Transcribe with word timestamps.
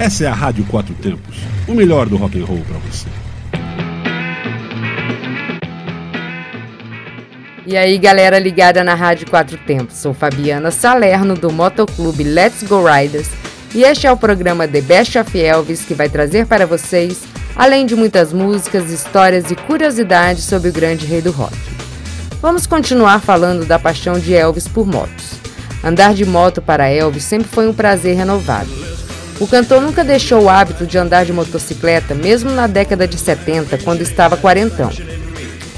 Essa 0.00 0.24
é 0.24 0.28
a 0.28 0.32
Rádio 0.32 0.64
Quatro 0.64 0.94
Tempos, 0.94 1.36
o 1.68 1.74
melhor 1.74 2.08
do 2.08 2.16
rock 2.16 2.40
and 2.40 2.46
roll 2.46 2.62
para 2.66 2.78
você. 2.78 3.06
E 7.66 7.76
aí, 7.76 7.98
galera 7.98 8.38
ligada 8.38 8.82
na 8.82 8.94
Rádio 8.94 9.28
Quatro 9.28 9.58
Tempos. 9.58 9.98
Sou 9.98 10.14
Fabiana 10.14 10.70
Salerno 10.70 11.34
do 11.34 11.52
Motoclube 11.52 12.24
Let's 12.24 12.62
Go 12.62 12.82
Riders 12.82 13.28
e 13.74 13.82
este 13.82 14.06
é 14.06 14.10
o 14.10 14.16
programa 14.16 14.66
The 14.66 14.80
Best 14.80 15.18
of 15.18 15.38
Elvis 15.38 15.84
que 15.84 15.92
vai 15.92 16.08
trazer 16.08 16.46
para 16.46 16.66
vocês, 16.66 17.20
além 17.54 17.84
de 17.84 17.94
muitas 17.94 18.32
músicas, 18.32 18.90
histórias 18.90 19.50
e 19.50 19.54
curiosidades 19.54 20.44
sobre 20.44 20.70
o 20.70 20.72
grande 20.72 21.04
rei 21.04 21.20
do 21.20 21.30
rock. 21.30 21.54
Vamos 22.40 22.66
continuar 22.66 23.20
falando 23.20 23.66
da 23.66 23.78
paixão 23.78 24.18
de 24.18 24.32
Elvis 24.32 24.66
por 24.66 24.86
motos. 24.86 25.34
Andar 25.84 26.14
de 26.14 26.24
moto 26.24 26.62
para 26.62 26.88
Elvis 26.88 27.24
sempre 27.24 27.50
foi 27.50 27.68
um 27.68 27.74
prazer 27.74 28.16
renovado. 28.16 28.89
O 29.40 29.46
cantor 29.46 29.80
nunca 29.80 30.04
deixou 30.04 30.42
o 30.42 30.48
hábito 30.48 30.86
de 30.86 30.98
andar 30.98 31.24
de 31.24 31.32
motocicleta, 31.32 32.14
mesmo 32.14 32.50
na 32.50 32.66
década 32.66 33.08
de 33.08 33.18
70, 33.18 33.78
quando 33.78 34.02
estava 34.02 34.36
quarentão. 34.36 34.90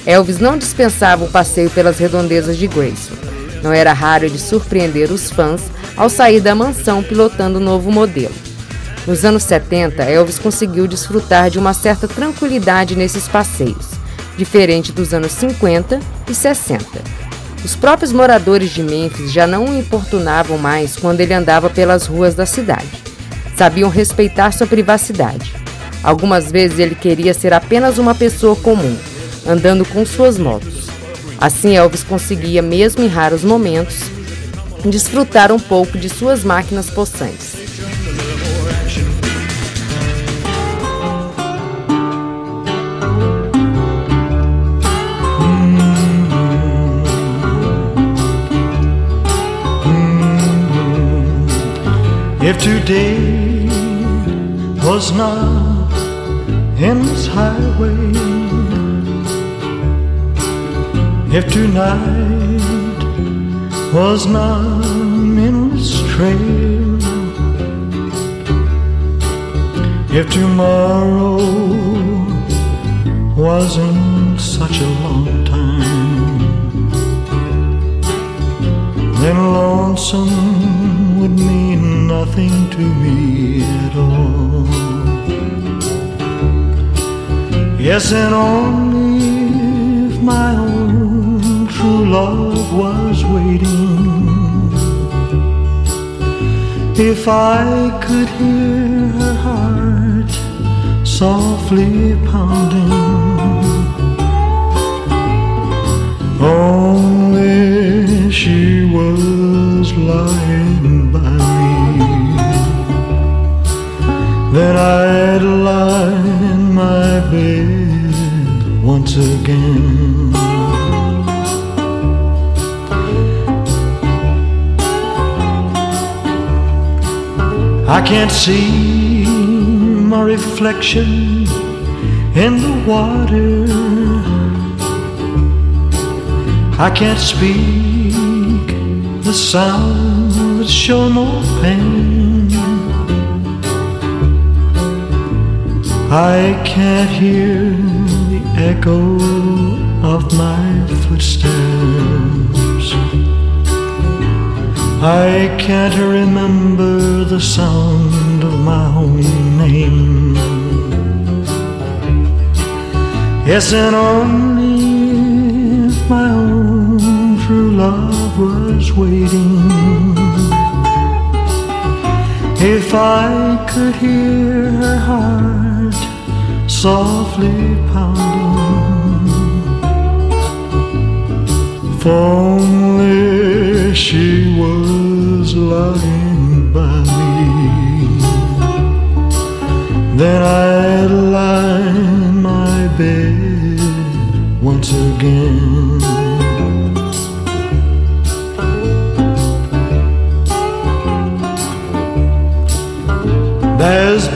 Elvis 0.04 0.38
não 0.38 0.58
dispensava 0.58 1.24
o 1.24 1.30
passeio 1.30 1.70
pelas 1.70 1.98
redondezas 1.98 2.58
de 2.58 2.66
Grayson. 2.66 3.14
Não 3.62 3.72
era 3.72 3.92
raro 3.92 4.24
ele 4.24 4.38
surpreender 4.38 5.12
os 5.12 5.30
fãs 5.30 5.62
ao 5.96 6.10
sair 6.10 6.40
da 6.40 6.54
mansão 6.54 7.02
pilotando 7.02 7.58
o 7.58 7.62
novo 7.62 7.90
modelo. 7.90 8.34
Nos 9.06 9.24
anos 9.24 9.44
70, 9.44 10.02
Elvis 10.02 10.38
conseguiu 10.38 10.86
desfrutar 10.88 11.48
de 11.48 11.58
uma 11.58 11.72
certa 11.72 12.08
tranquilidade 12.08 12.96
nesses 12.96 13.28
passeios 13.28 14.02
diferente 14.36 14.92
dos 14.92 15.12
anos 15.12 15.32
50 15.32 16.00
e 16.28 16.34
60. 16.34 16.84
Os 17.64 17.76
próprios 17.76 18.12
moradores 18.12 18.70
de 18.70 18.82
Memphis 18.82 19.32
já 19.32 19.46
não 19.46 19.66
o 19.66 19.78
importunavam 19.78 20.58
mais 20.58 20.96
quando 20.96 21.20
ele 21.20 21.32
andava 21.32 21.70
pelas 21.70 22.06
ruas 22.06 22.34
da 22.34 22.44
cidade. 22.44 23.11
Sabiam 23.56 23.88
respeitar 23.88 24.52
sua 24.52 24.66
privacidade. 24.66 25.52
Algumas 26.02 26.50
vezes 26.50 26.78
ele 26.78 26.94
queria 26.94 27.32
ser 27.32 27.52
apenas 27.52 27.98
uma 27.98 28.14
pessoa 28.14 28.56
comum, 28.56 28.96
andando 29.46 29.84
com 29.84 30.04
suas 30.04 30.38
motos. 30.38 30.88
Assim, 31.38 31.76
Elvis 31.76 32.02
conseguia, 32.02 32.62
mesmo 32.62 33.02
em 33.02 33.08
raros 33.08 33.44
momentos, 33.44 33.96
desfrutar 34.84 35.52
um 35.52 35.58
pouco 35.58 35.98
de 35.98 36.08
suas 36.08 36.44
máquinas 36.44 36.90
possantes. 36.90 37.54
If 52.44 52.58
today 52.58 53.68
was 54.84 55.12
not 55.12 55.92
endless 56.76 57.28
highway, 57.28 57.96
if 61.38 61.44
tonight 61.52 62.60
was 63.94 64.26
not 64.26 64.84
endless 65.38 66.00
trail, 66.10 66.98
if 70.10 70.28
tomorrow 70.28 71.36
wasn't 73.36 74.40
such 74.40 74.80
a 74.80 74.88
long 75.04 75.44
time, 75.44 76.90
then 79.20 79.36
lonesome 79.36 81.20
would 81.20 81.38
mean 81.38 81.71
nothing 82.06 82.70
to 82.70 82.84
me 83.02 83.62
at 83.62 83.94
all. 83.96 84.66
Yes, 87.78 88.12
and 88.12 88.34
only 88.34 90.14
if 90.14 90.20
my 90.22 90.54
own 90.56 91.66
true 91.68 92.04
love 92.18 92.72
was 92.82 93.24
waiting. 93.24 94.12
If 97.10 97.26
I 97.26 97.64
could 98.04 98.28
hear 98.40 99.08
her 99.20 99.34
heart 99.46 100.32
softly 101.06 102.14
pounding. 102.30 102.92
Only 106.40 108.30
she 108.30 108.84
was 108.96 109.92
lying 109.94 110.81
Then 114.62 114.76
I'd 114.76 115.42
lie 115.42 116.52
in 116.52 116.72
my 116.72 117.18
bed 117.32 118.14
once 118.80 119.16
again. 119.16 120.32
I 127.88 128.00
can't 128.06 128.30
see 128.30 129.24
my 130.12 130.22
reflection 130.22 131.08
in 132.44 132.52
the 132.64 132.74
water. 132.86 133.66
I 136.86 136.88
can't 137.00 137.18
speak 137.18 138.68
the 139.24 139.34
sounds 139.34 140.36
that 140.58 140.68
show 140.68 141.08
no 141.08 141.26
pain. 141.60 142.11
I 146.14 146.62
can't 146.66 147.08
hear 147.08 147.70
the 148.28 148.42
echo 148.54 149.14
of 150.06 150.30
my 150.34 150.86
footsteps. 151.08 151.48
I 155.02 155.56
can't 155.58 155.96
remember 155.96 157.24
the 157.24 157.40
sound 157.40 158.44
of 158.44 158.58
my 158.60 158.94
own 158.94 159.22
name. 159.56 160.34
Yes, 163.46 163.72
and 163.72 163.96
only 163.96 165.86
if 165.86 166.10
my 166.10 166.28
own 166.28 167.38
true 167.46 167.70
love 167.70 168.38
was 168.38 168.92
waiting. 168.92 170.14
If 172.60 172.92
I 172.92 173.66
could 173.70 173.94
hear 173.94 174.72
her 174.72 174.98
heart 174.98 175.61
softly 176.82 177.76
pounding. 177.92 179.28
If 181.94 182.04
only 182.04 183.94
she 183.94 184.58
was 184.58 185.54
lying 185.54 186.72
by 186.72 187.04
me, 187.04 188.18
then 190.16 190.42
I'd 190.42 191.12
lie 191.36 191.86
in 191.86 192.42
my 192.42 192.88
bed 192.98 193.80
once 194.60 194.90
again. 194.90 196.00
There's 203.78 204.31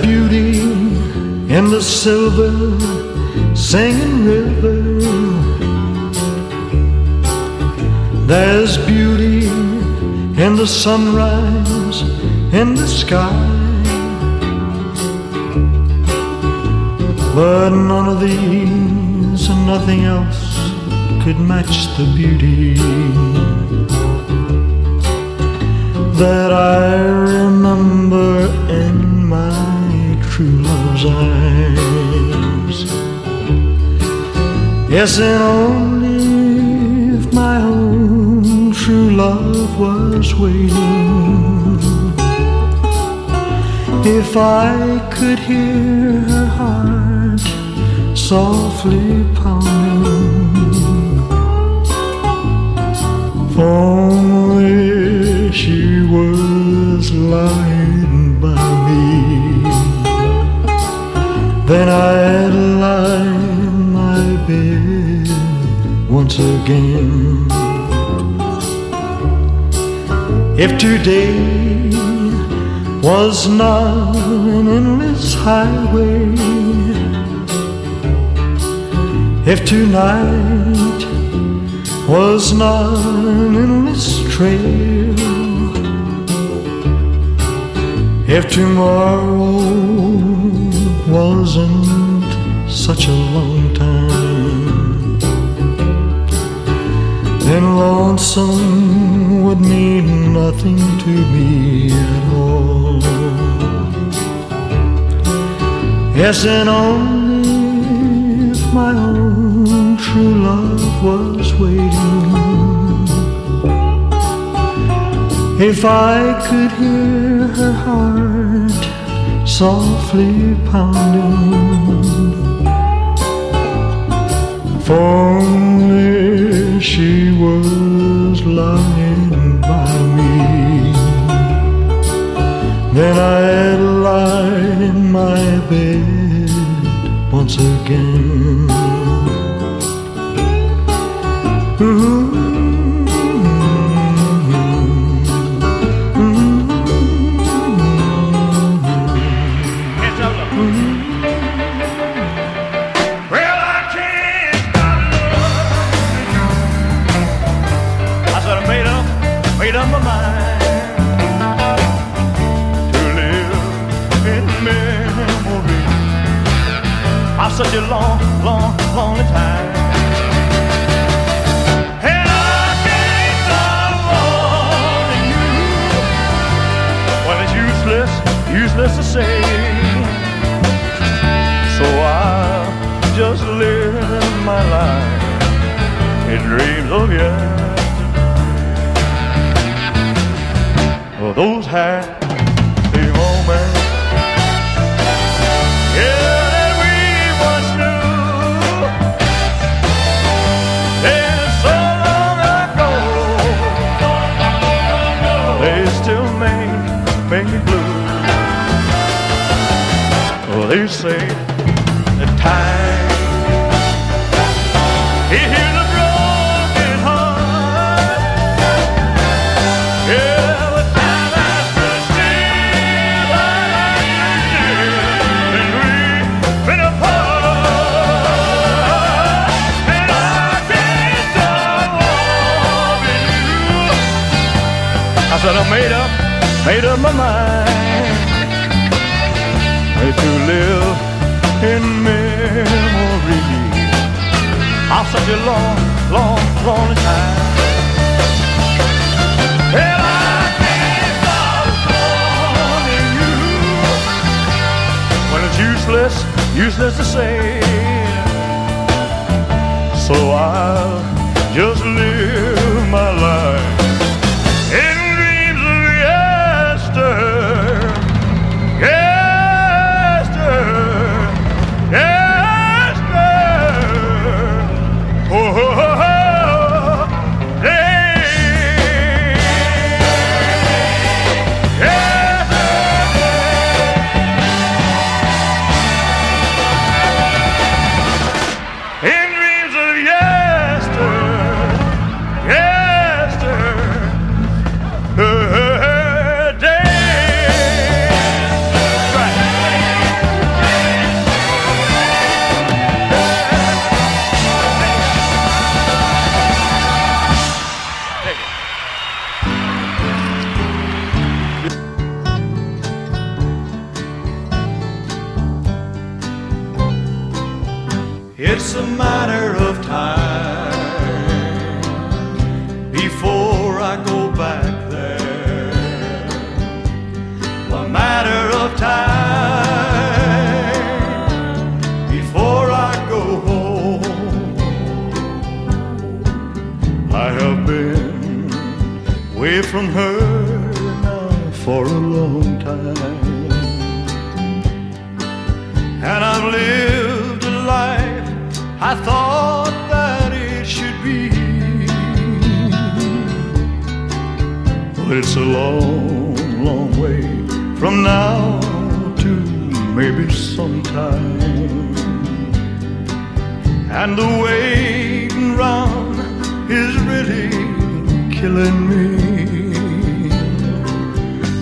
in 1.57 1.71
the 1.71 1.81
silver 1.81 2.53
singing 3.57 4.27
river. 4.27 4.83
There's 8.27 8.77
beauty 8.87 9.47
in 10.45 10.57
the 10.57 10.67
sunrise 10.67 12.03
in 12.61 12.75
the 12.75 12.87
sky. 12.87 13.41
But 17.35 17.71
none 17.71 18.09
of 18.15 18.21
these 18.21 19.49
and 19.49 19.67
nothing 19.67 20.05
else 20.05 20.45
could 21.23 21.41
match 21.41 21.77
the 21.97 22.07
beauty 22.15 22.75
that 26.21 26.53
I 26.53 26.97
remember 27.33 28.36
eyes. 31.11 32.79
Yes, 34.91 35.19
and 35.19 35.43
only 35.43 37.19
if 37.19 37.33
my 37.33 37.57
own 37.63 38.73
true 38.73 39.11
love 39.11 39.79
was 39.79 40.35
waiting. 40.35 41.79
If 44.05 44.37
I 44.37 45.01
could 45.11 45.39
hear 45.39 46.21
her 46.21 46.47
heart 46.47 47.41
softly 48.17 49.25
pounding. 49.35 50.37
Only 53.59 55.51
she 55.53 56.03
was 56.03 57.11
lying 57.13 57.76
Then 61.67 61.89
I'd 61.89 62.55
lie 62.81 63.27
in 63.27 63.93
my 63.93 64.23
bed 64.47 65.29
once 66.09 66.39
again. 66.39 67.49
If 70.57 70.79
today 70.79 71.91
was 73.03 73.49
not 73.49 74.15
an 74.15 74.69
endless 74.69 75.35
highway, 75.35 76.35
if 79.45 79.65
tonight 79.65 81.01
was 82.09 82.53
not 82.53 82.97
an 82.97 83.57
endless 83.57 84.23
trail, 84.33 85.17
if 88.29 88.49
tomorrow 88.53 89.86
wasn't 91.17 92.31
such 92.71 93.09
a 93.09 93.17
long 93.37 93.73
time, 93.75 95.19
then 97.47 97.65
lonesome 97.85 99.43
would 99.45 99.61
mean 99.61 100.35
nothing 100.35 100.81
to 101.05 101.13
me 101.33 101.91
at 101.91 102.25
all. 102.35 103.01
Yes, 106.23 106.45
and 106.45 106.69
only 106.69 108.51
if 108.51 108.61
my 108.75 108.93
own 108.93 109.97
true 110.05 110.35
love 110.49 110.85
was 111.09 111.49
waiting. 111.63 112.27
If 115.71 115.81
I 115.87 116.19
could 116.47 116.73
hear 116.81 117.47
her 117.59 117.73
heart 117.85 118.76
softly 119.59 120.55
pounding, 120.67 121.33
if 124.77 124.91
only 124.91 126.79
she 126.79 127.33
was 127.41 128.45
lying 128.45 129.59
by 129.63 129.91
me, 130.19 130.93
then 132.93 133.17
I'd 133.17 133.81
lie 134.07 134.85
in 134.91 135.11
my 135.11 135.41
bed 135.71 137.33
once 137.33 137.57
again. 137.57 138.26
Long, 167.89 168.19
long, 168.45 168.77
lonely 168.95 169.23
time. 169.25 169.67
And 172.03 172.29
I 172.29 172.75
can't 172.87 173.41
you. 175.31 175.47
It's 177.43 177.55
useless, 177.55 178.11
useless 178.51 178.93
to 178.97 179.05
say. 179.05 179.43
So 181.79 181.85
I 181.85 183.13
just 183.17 183.43
live 183.45 183.95
my 184.45 184.63
life 184.71 185.27
in 186.29 186.41
dreams 186.43 186.91
of 186.91 187.13
yesterday. 187.13 187.67
Oh, 191.21 191.33
those 191.35 191.67
happy 191.67 192.46
They 210.69 210.87
say 210.89 211.17
the 212.19 212.27
time 212.43 213.09
he 215.31 215.39
hears 215.39 215.77
a 215.83 215.87
broken 215.95 216.95
heart. 217.07 218.19
Yeah, 220.11 220.75
the 220.75 220.85
time 220.99 221.31
has 221.39 221.67
to 221.79 221.89
steal 222.09 223.31
and 225.55 225.71
we've 225.79 226.31
been 226.67 226.83
apart. 226.83 228.27
And 229.95 230.11
I 230.11 230.19
can't 230.67 231.27
stop 231.31 231.91
loving 232.03 233.27
you. 233.39 233.87
I 235.31 235.37
said 235.43 235.55
I 235.55 235.65
made 235.71 235.93
up, 235.95 236.11
made 236.67 236.85
up 236.85 236.99
my 236.99 237.13
mind 237.13 237.86
to 240.23 240.31
live 240.53 240.97
in 241.73 241.83
memory 242.03 243.45
of 244.97 245.05
such 245.15 245.29
a 245.29 245.39
long, 245.51 245.77
long, 246.11 246.41
long 246.69 246.89
time. 246.95 247.37
And 249.85 250.01
I 250.03 250.43
can't 250.63 251.17
stop 251.23 251.67
wanting 252.71 253.09
you. 253.21 253.37
When 255.33 255.41
it's 255.49 255.59
useless, 255.59 256.15
useless 256.55 256.97
to 256.99 257.05
say. 257.05 257.46
It's 318.39 318.75
a 318.75 318.87
matter 318.87 319.46
it's 355.37 355.45
a 355.45 355.51
long, 355.51 356.65
long 356.65 356.91
way 356.99 357.21
from 357.77 358.03
now 358.03 358.59
to 359.17 359.29
maybe 359.95 360.33
sometime. 360.33 361.95
And 363.91 364.17
the 364.17 364.29
waiting 364.43 365.55
round 365.57 366.17
is 366.71 366.97
really 367.11 367.51
killing 368.33 368.79
me. 368.89 369.77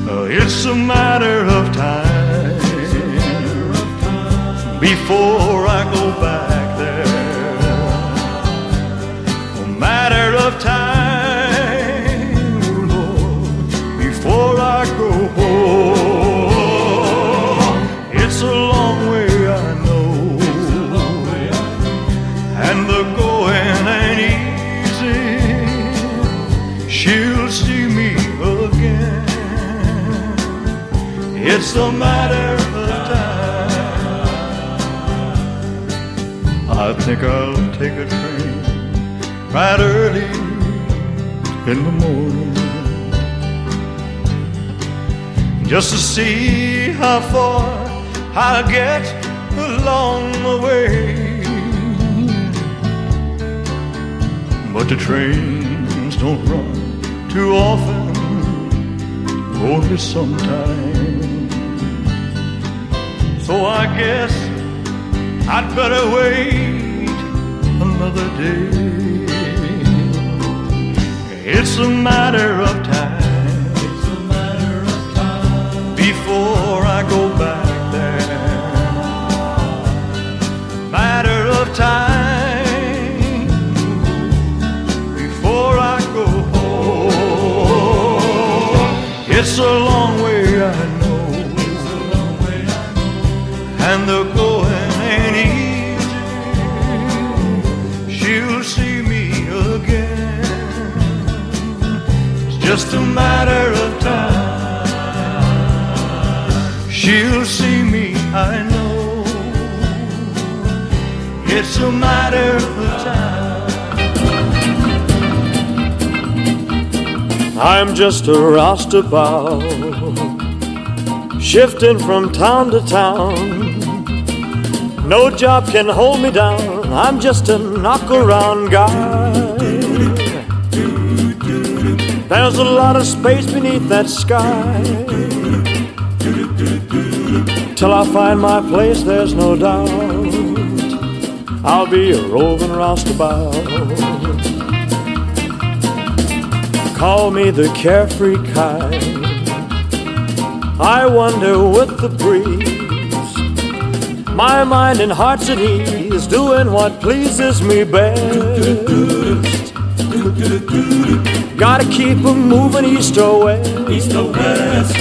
Uh, 0.08 0.26
it's 0.30 0.64
a 0.66 0.74
matter 0.74 1.44
of 1.44 1.74
time 1.74 2.60
before 4.80 5.66
I 5.66 5.82
go 5.92 6.20
back 6.20 6.53
It's 31.76 31.82
a 31.82 31.90
matter 31.90 32.54
of 32.78 32.88
time. 33.10 33.68
I 36.70 36.92
think 37.00 37.20
I'll 37.24 37.72
take 37.72 37.94
a 37.94 38.06
train 38.06 38.62
right 39.52 39.80
early 39.80 40.30
in 41.72 41.78
the 41.82 41.90
morning 42.04 42.54
just 45.66 45.90
to 45.90 45.98
see 45.98 46.92
how 46.92 47.20
far 47.32 47.66
I'll 48.36 48.68
get 48.68 49.04
along 49.58 50.30
the 50.44 50.56
way. 50.62 51.42
But 54.72 54.88
the 54.88 54.94
trains 54.94 56.16
don't 56.18 56.44
run 56.44 56.72
too 57.30 57.50
often, 57.56 58.16
only 59.60 59.98
sometimes. 59.98 61.23
So 63.46 63.54
I 63.66 63.84
guess 63.98 64.32
I'd 65.46 65.68
better 65.76 66.02
wait 66.16 67.10
another 67.86 68.26
day. 68.38 68.70
It's 71.44 71.76
a 71.76 71.86
matter 71.86 72.62
of 72.62 72.82
time. 72.84 73.22
It's 73.86 74.06
a 74.08 74.20
matter 74.32 74.80
of 74.80 75.14
time 75.14 75.94
before 75.94 76.86
I 76.98 77.02
go 77.06 77.28
back 77.36 77.92
there. 77.92 78.40
Matter 80.90 81.48
of 81.60 81.66
time 81.76 82.64
before 85.22 85.76
I 85.94 86.00
go 86.14 86.26
home. 86.54 87.92
It's 89.28 89.58
a 89.58 89.72
long 89.90 90.22
way, 90.22 90.33
And 94.06 94.12
the 94.12 94.24
going 94.34 94.92
ain't 95.00 95.36
easy. 98.06 98.12
She'll 98.12 98.62
see 98.62 99.00
me 99.00 99.22
again. 99.72 100.44
It's 102.46 102.58
just 102.58 102.92
a 102.92 103.00
matter 103.00 103.72
of 103.82 104.00
time. 104.00 104.50
She'll 106.90 107.46
see 107.46 107.82
me, 107.82 108.14
I 108.34 108.62
know. 108.68 109.24
It's 111.46 111.78
a 111.78 111.90
matter 111.90 112.56
of 112.56 112.76
time. 113.04 113.70
I'm 117.58 117.94
just 117.94 118.28
a 118.28 118.38
roustabout, 118.38 119.62
shifting 121.40 121.98
from 121.98 122.32
town 122.32 122.70
to 122.72 122.80
town. 122.86 123.73
No 125.06 125.28
job 125.28 125.66
can 125.68 125.86
hold 125.86 126.22
me 126.22 126.30
down. 126.30 126.90
I'm 126.90 127.20
just 127.20 127.50
a 127.50 127.58
knock 127.58 128.10
around 128.10 128.70
guy. 128.70 129.32
There's 132.26 132.56
a 132.56 132.64
lot 132.64 132.96
of 132.96 133.06
space 133.06 133.44
beneath 133.44 133.86
that 133.90 134.08
sky. 134.08 134.82
Till 137.76 137.92
I 137.92 138.06
find 138.14 138.40
my 138.40 138.62
place, 138.62 139.02
there's 139.02 139.34
no 139.34 139.54
doubt. 139.54 139.90
I'll 141.62 141.86
be 141.86 142.12
a 142.12 142.22
roving 142.26 142.72
roustabout. 142.72 143.52
Call 146.96 147.30
me 147.30 147.50
the 147.50 147.70
carefree 147.76 148.42
kind. 148.54 148.94
I 150.80 151.06
wander 151.06 151.58
with 151.68 152.00
the 152.00 152.08
breeze. 152.08 152.73
My 154.34 154.64
mind 154.64 155.00
and 155.00 155.12
heart's 155.12 155.48
at 155.48 155.58
ease, 155.58 156.26
doing 156.26 156.72
what 156.72 157.00
pleases 157.00 157.62
me 157.62 157.84
best. 157.84 159.72
Gotta 161.56 161.84
keep 161.84 162.14
keep 162.14 162.26
'em 162.26 162.48
moving 162.48 162.84
east 162.84 163.16
or 163.18 163.44
west. 163.44 163.70
East 163.88 164.14
or 164.14 164.32
west, 164.32 164.96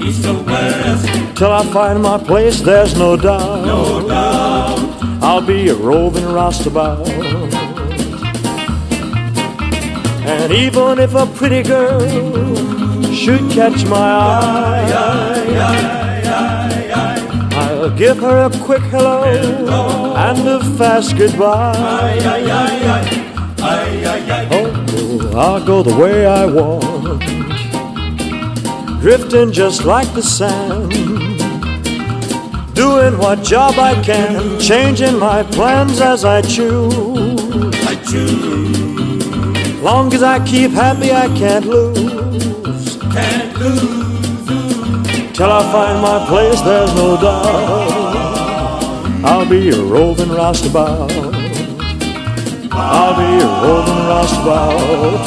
east 0.00 0.26
or 0.26 0.38
west. 0.42 1.06
Till 1.36 1.52
I 1.52 1.62
find 1.76 2.02
my 2.02 2.18
place, 2.18 2.60
there's 2.60 2.96
no 2.96 3.16
doubt. 3.16 3.66
No 3.66 4.00
doubt. 4.08 4.78
I'll 5.22 5.40
be 5.40 5.68
a 5.68 5.74
roving 5.74 6.26
roustabout. 6.36 7.06
And 10.26 10.52
even 10.52 10.98
if 10.98 11.14
a 11.14 11.26
pretty 11.26 11.62
girl 11.62 12.00
should 13.12 13.48
catch 13.50 13.84
my 13.86 14.10
eye, 14.42 15.95
give 17.90 18.18
her 18.18 18.46
a 18.46 18.50
quick 18.64 18.82
hello 18.82 19.24
and 20.16 20.48
a 20.48 20.64
fast 20.76 21.16
goodbye. 21.16 21.74
Oh, 24.50 25.32
I'll 25.36 25.64
go 25.64 25.82
the 25.82 25.94
way 25.96 26.26
I 26.26 26.46
want, 26.46 27.20
drifting 29.00 29.52
just 29.52 29.84
like 29.84 30.12
the 30.14 30.22
sand, 30.22 30.90
doing 32.74 33.18
what 33.18 33.42
job 33.42 33.74
I 33.78 34.00
can, 34.02 34.58
changing 34.60 35.18
my 35.18 35.42
plans 35.42 36.00
as 36.00 36.24
I 36.24 36.42
choose. 36.42 36.94
I 37.86 37.94
choose. 38.10 39.82
Long 39.82 40.12
as 40.14 40.22
I 40.22 40.44
keep 40.46 40.72
happy, 40.72 41.12
I 41.12 41.28
can't 41.36 41.66
lose. 41.66 42.96
Can't 43.12 43.58
lose. 43.58 44.05
Till 45.36 45.52
I 45.52 45.70
find 45.70 46.00
my 46.00 46.24
place, 46.26 46.62
there's 46.62 46.94
no 46.94 47.14
doubt. 47.20 47.92
I'll 49.22 49.44
be 49.46 49.68
a 49.68 49.82
roving 49.82 50.30
roustabout. 50.30 51.12
I'll 52.72 53.16
be 53.18 53.44
a 53.44 53.48
roving 53.60 54.00
roustabout. 54.08 55.20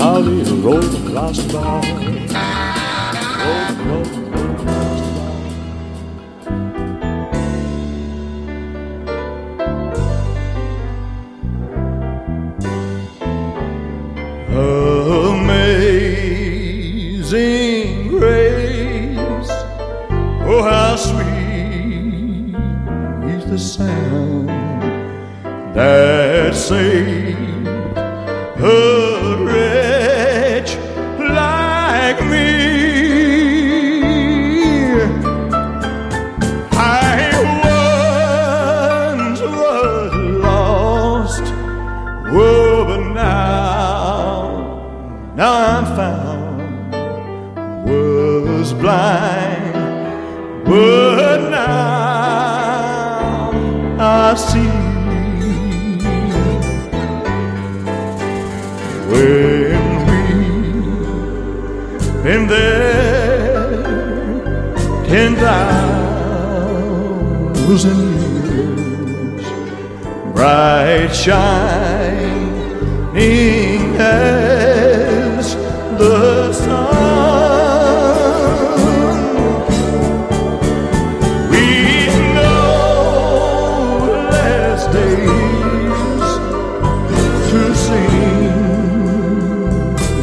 I'll 0.00 0.24
be 0.24 0.40
a 0.40 0.54
roving 0.54 1.14
roustabout. 1.14 2.23
The 23.54 23.60
sound 23.60 24.48
that 25.76 26.52
saved 26.56 27.53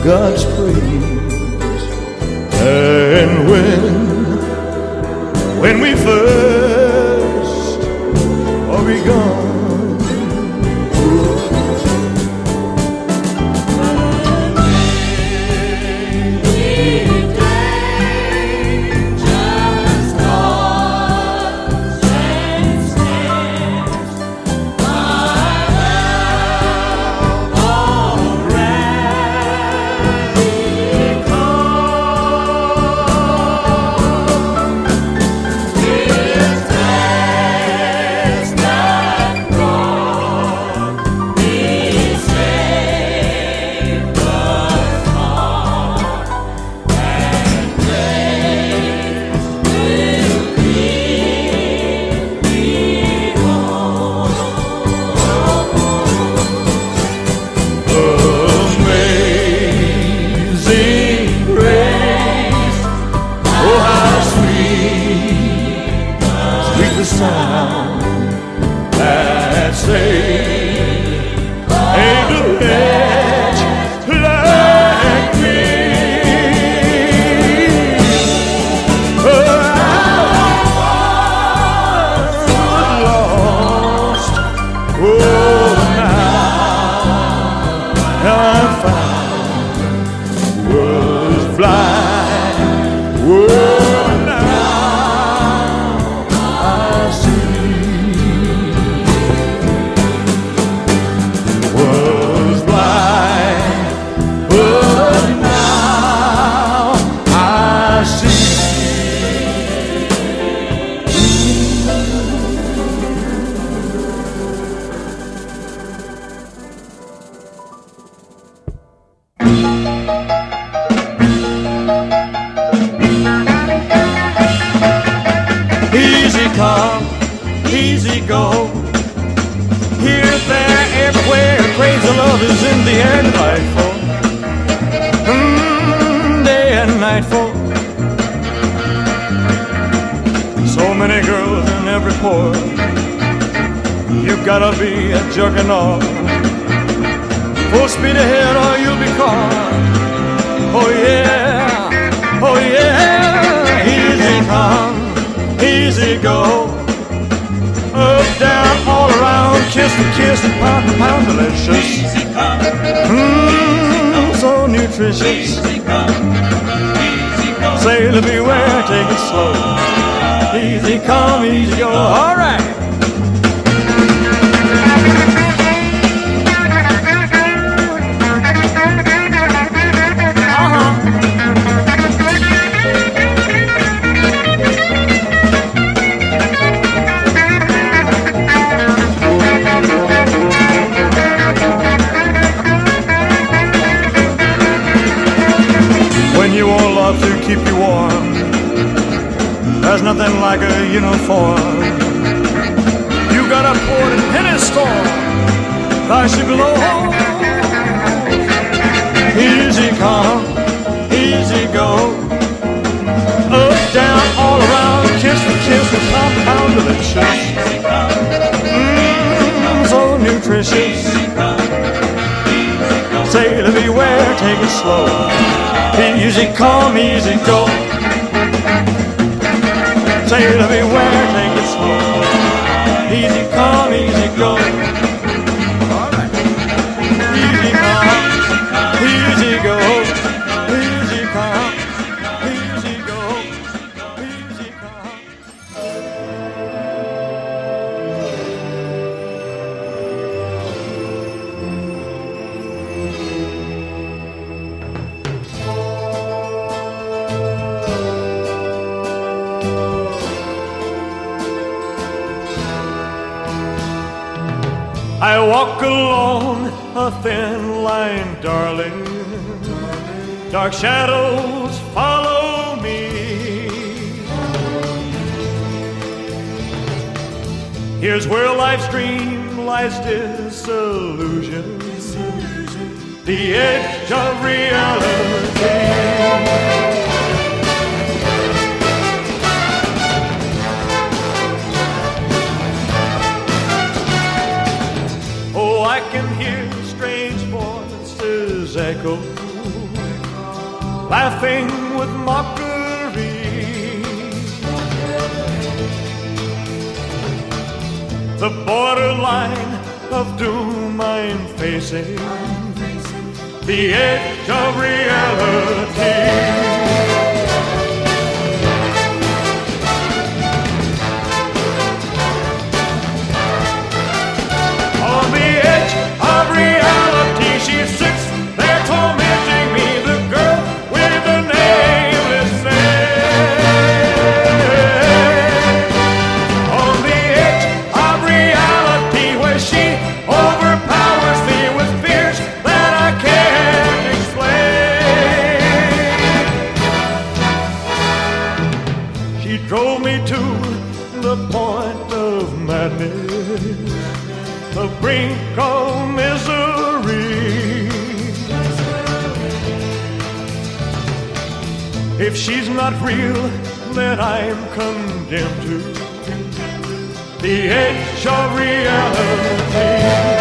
God's 0.03 0.50
go. 128.27 128.67
Here, 129.99 130.37
there, 130.49 130.83
everywhere, 131.07 131.57
crazy 131.77 132.07
love 132.17 132.41
is 132.41 132.63
in 132.71 132.85
the 132.85 132.95
air 133.09 133.21
tonight, 133.23 133.65
for 133.73 133.91
mm, 135.31 136.45
day 136.45 136.73
and 136.81 136.99
night, 136.99 137.25
for 137.25 137.47
so 140.67 140.93
many 140.93 141.25
girls 141.25 141.69
in 141.77 141.87
every 141.87 142.13
port. 142.23 142.57
You 144.25 144.35
gotta 144.45 144.77
be 144.79 145.11
a 145.11 145.21
juggernaut. 145.31 146.03
Full 147.71 147.87
speed 147.87 148.17
ahead, 148.17 148.55
or 148.63 148.77
you'll 148.81 148.99
be 148.99 149.11
caught. 149.17 149.71
Oh 150.73 150.89
yeah, 150.89 152.41
oh 152.41 152.57
yeah, 152.59 153.85
easy 153.85 154.45
come 154.47 155.11
easy 155.63 156.17
go. 156.21 156.70
Down, 158.41 158.87
all 158.87 159.07
around, 159.21 159.61
kiss 159.69 159.93
to 159.93 160.03
kiss 160.17 160.43
and 160.43 160.53
pound 160.53 160.89
to 160.89 160.97
pound, 160.97 161.27
delicious. 161.27 162.01
Mmm, 163.05 164.35
so 164.35 164.65
nutritious. 164.65 165.61
Sailor 167.83 168.21
beware, 168.23 168.81
take 168.87 169.09
it 169.11 169.21
slow. 169.29 169.53
Easy 170.57 170.97
come, 171.05 171.45
easy 171.45 171.77
go. 171.77 171.89
All 171.89 172.35
right. 172.35 172.90
Dark 270.51 270.73
shadows 270.73 271.79
follow 271.93 272.75
me. 272.81 273.69
Here's 278.01 278.27
where 278.27 278.53
life's 278.53 278.89
dream 278.89 279.65
lies 279.65 279.97
disillusion. 279.99 281.79
The 283.23 283.53
edge 283.55 284.11
of 284.11 284.43
reality. 284.43 285.31
Oh, 295.55 295.83
I 295.87 296.01
can 296.11 296.27
hear 296.37 296.69
strange 296.83 297.39
voices 297.43 298.75
echo, 298.75 299.15
laughing 301.11 301.67
with 301.99 302.09
mockery. 302.29 303.35
The 308.43 308.51
borderline 308.65 309.73
of 310.19 310.25
doom 310.39 311.01
I'm 311.01 311.41
facing, 311.57 312.15
the 313.65 313.81
edge 313.93 314.49
of 314.49 314.69
reality. 314.79 316.70
The 354.81 354.87
brink 354.99 355.37
of 355.59 356.09
misery. 356.15 357.87
If 362.19 362.35
she's 362.35 362.67
not 362.67 362.93
real, 362.99 363.41
then 363.93 364.19
I'm 364.19 364.57
condemned 364.73 365.61
to 365.67 365.77
the 367.43 367.57
edge 367.83 368.25
of 368.25 368.57
reality. 368.57 370.40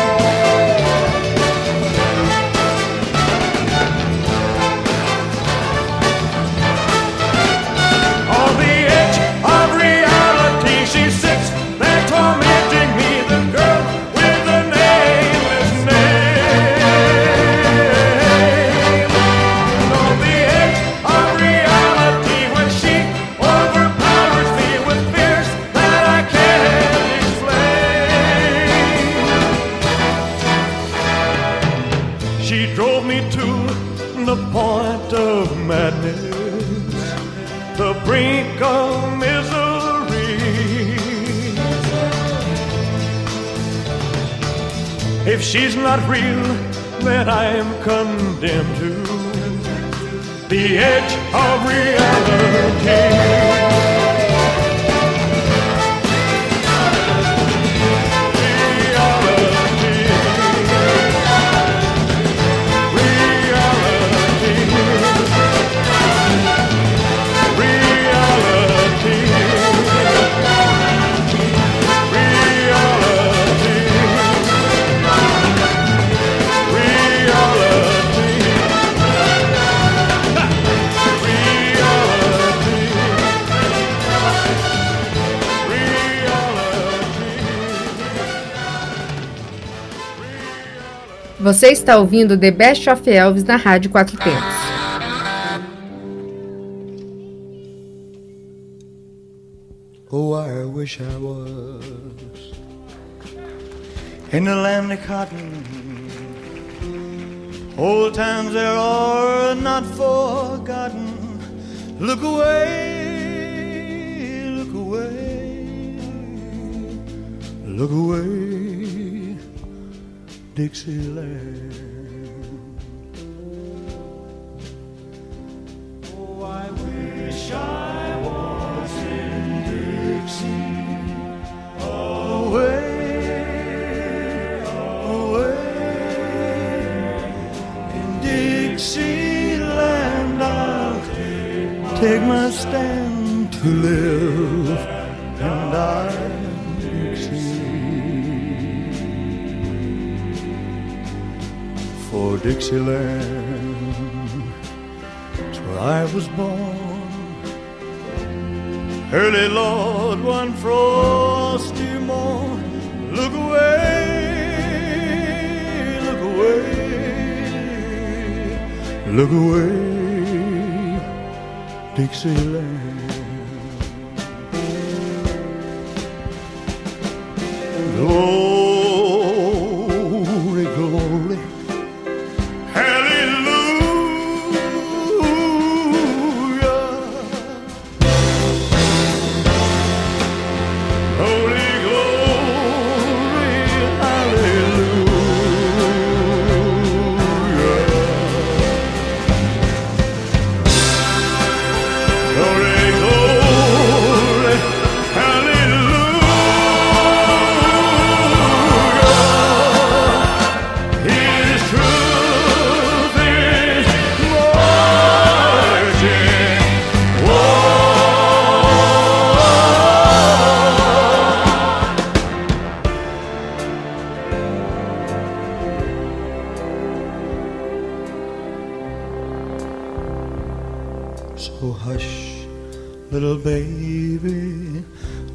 If 45.41 45.47
she's 45.47 45.75
not 45.75 46.07
real, 46.07 46.43
then 47.01 47.27
I 47.31 47.45
am 47.45 47.83
condemned 47.83 48.77
to 48.77 48.91
the 50.51 50.77
edge 50.77 51.13
of 51.33 51.67
reality. 51.67 53.20
Você 91.41 91.69
está 91.69 91.97
ouvindo 91.97 92.37
The 92.37 92.51
Best 92.51 92.87
of 92.91 93.09
Elvis 93.09 93.45
na 93.45 93.57
Rádio 93.57 93.91
Quatro 93.91 94.15
Tempos. 94.19 94.43
Oh, 100.13 100.35
I 100.35 100.65
wish 100.67 101.01
I 101.01 101.17
was 101.17 101.83
in 104.33 104.45
the 104.45 104.55
land 104.55 104.93
of 104.93 104.99
cotton. 105.07 105.65
Old 107.79 108.13
times 108.15 108.53
there 108.53 108.77
are 108.77 109.55
not 109.55 109.87
forgotten. 109.97 111.09
Look 111.99 112.23
away, 112.23 113.71
look 114.57 114.75
away, 114.75 115.97
look 117.65 117.93
away, 117.93 118.80
Dixieland. 120.61 121.73
Oh, 126.15 126.43
I 126.43 126.71
wish 126.83 127.51
I 127.51 128.17
was 128.29 128.93
in 129.23 129.41
Dixie. 129.71 130.77
Away, 131.81 132.85
away 135.17 135.57
in 137.99 138.11
Dixieland. 138.21 139.11
I'll 140.43 141.01
take 142.03 142.23
my 142.35 142.51
stand 142.51 143.51
to 143.55 143.67
live 143.67 144.79
and 145.41 145.73
die. 145.73 146.20
Dixieland, 152.43 153.77
it's 155.49 155.59
where 155.59 155.79
I 155.79 156.05
was 156.15 156.27
born. 156.29 156.79
Early 159.13 159.49
Lord, 159.49 160.21
one 160.23 160.55
frosty 160.55 161.99
morn. 161.99 162.65
Look 163.15 163.35
away, 163.35 164.41
look 166.07 166.21
away, 166.33 166.65
look 169.19 169.33
away, 169.43 169.69
Dixieland. 171.95 172.80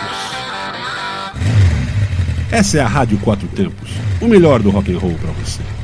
Essa 2.51 2.79
é 2.79 2.81
a 2.81 2.87
Rádio 2.87 3.19
Quatro 3.19 3.47
Tempos, 3.49 3.86
o 4.27 4.29
melhor 4.29 4.61
do 4.61 4.71
rock 4.71 4.93
and 4.93 4.99
roll 4.99 5.15
para 5.15 5.31
você. 5.33 5.76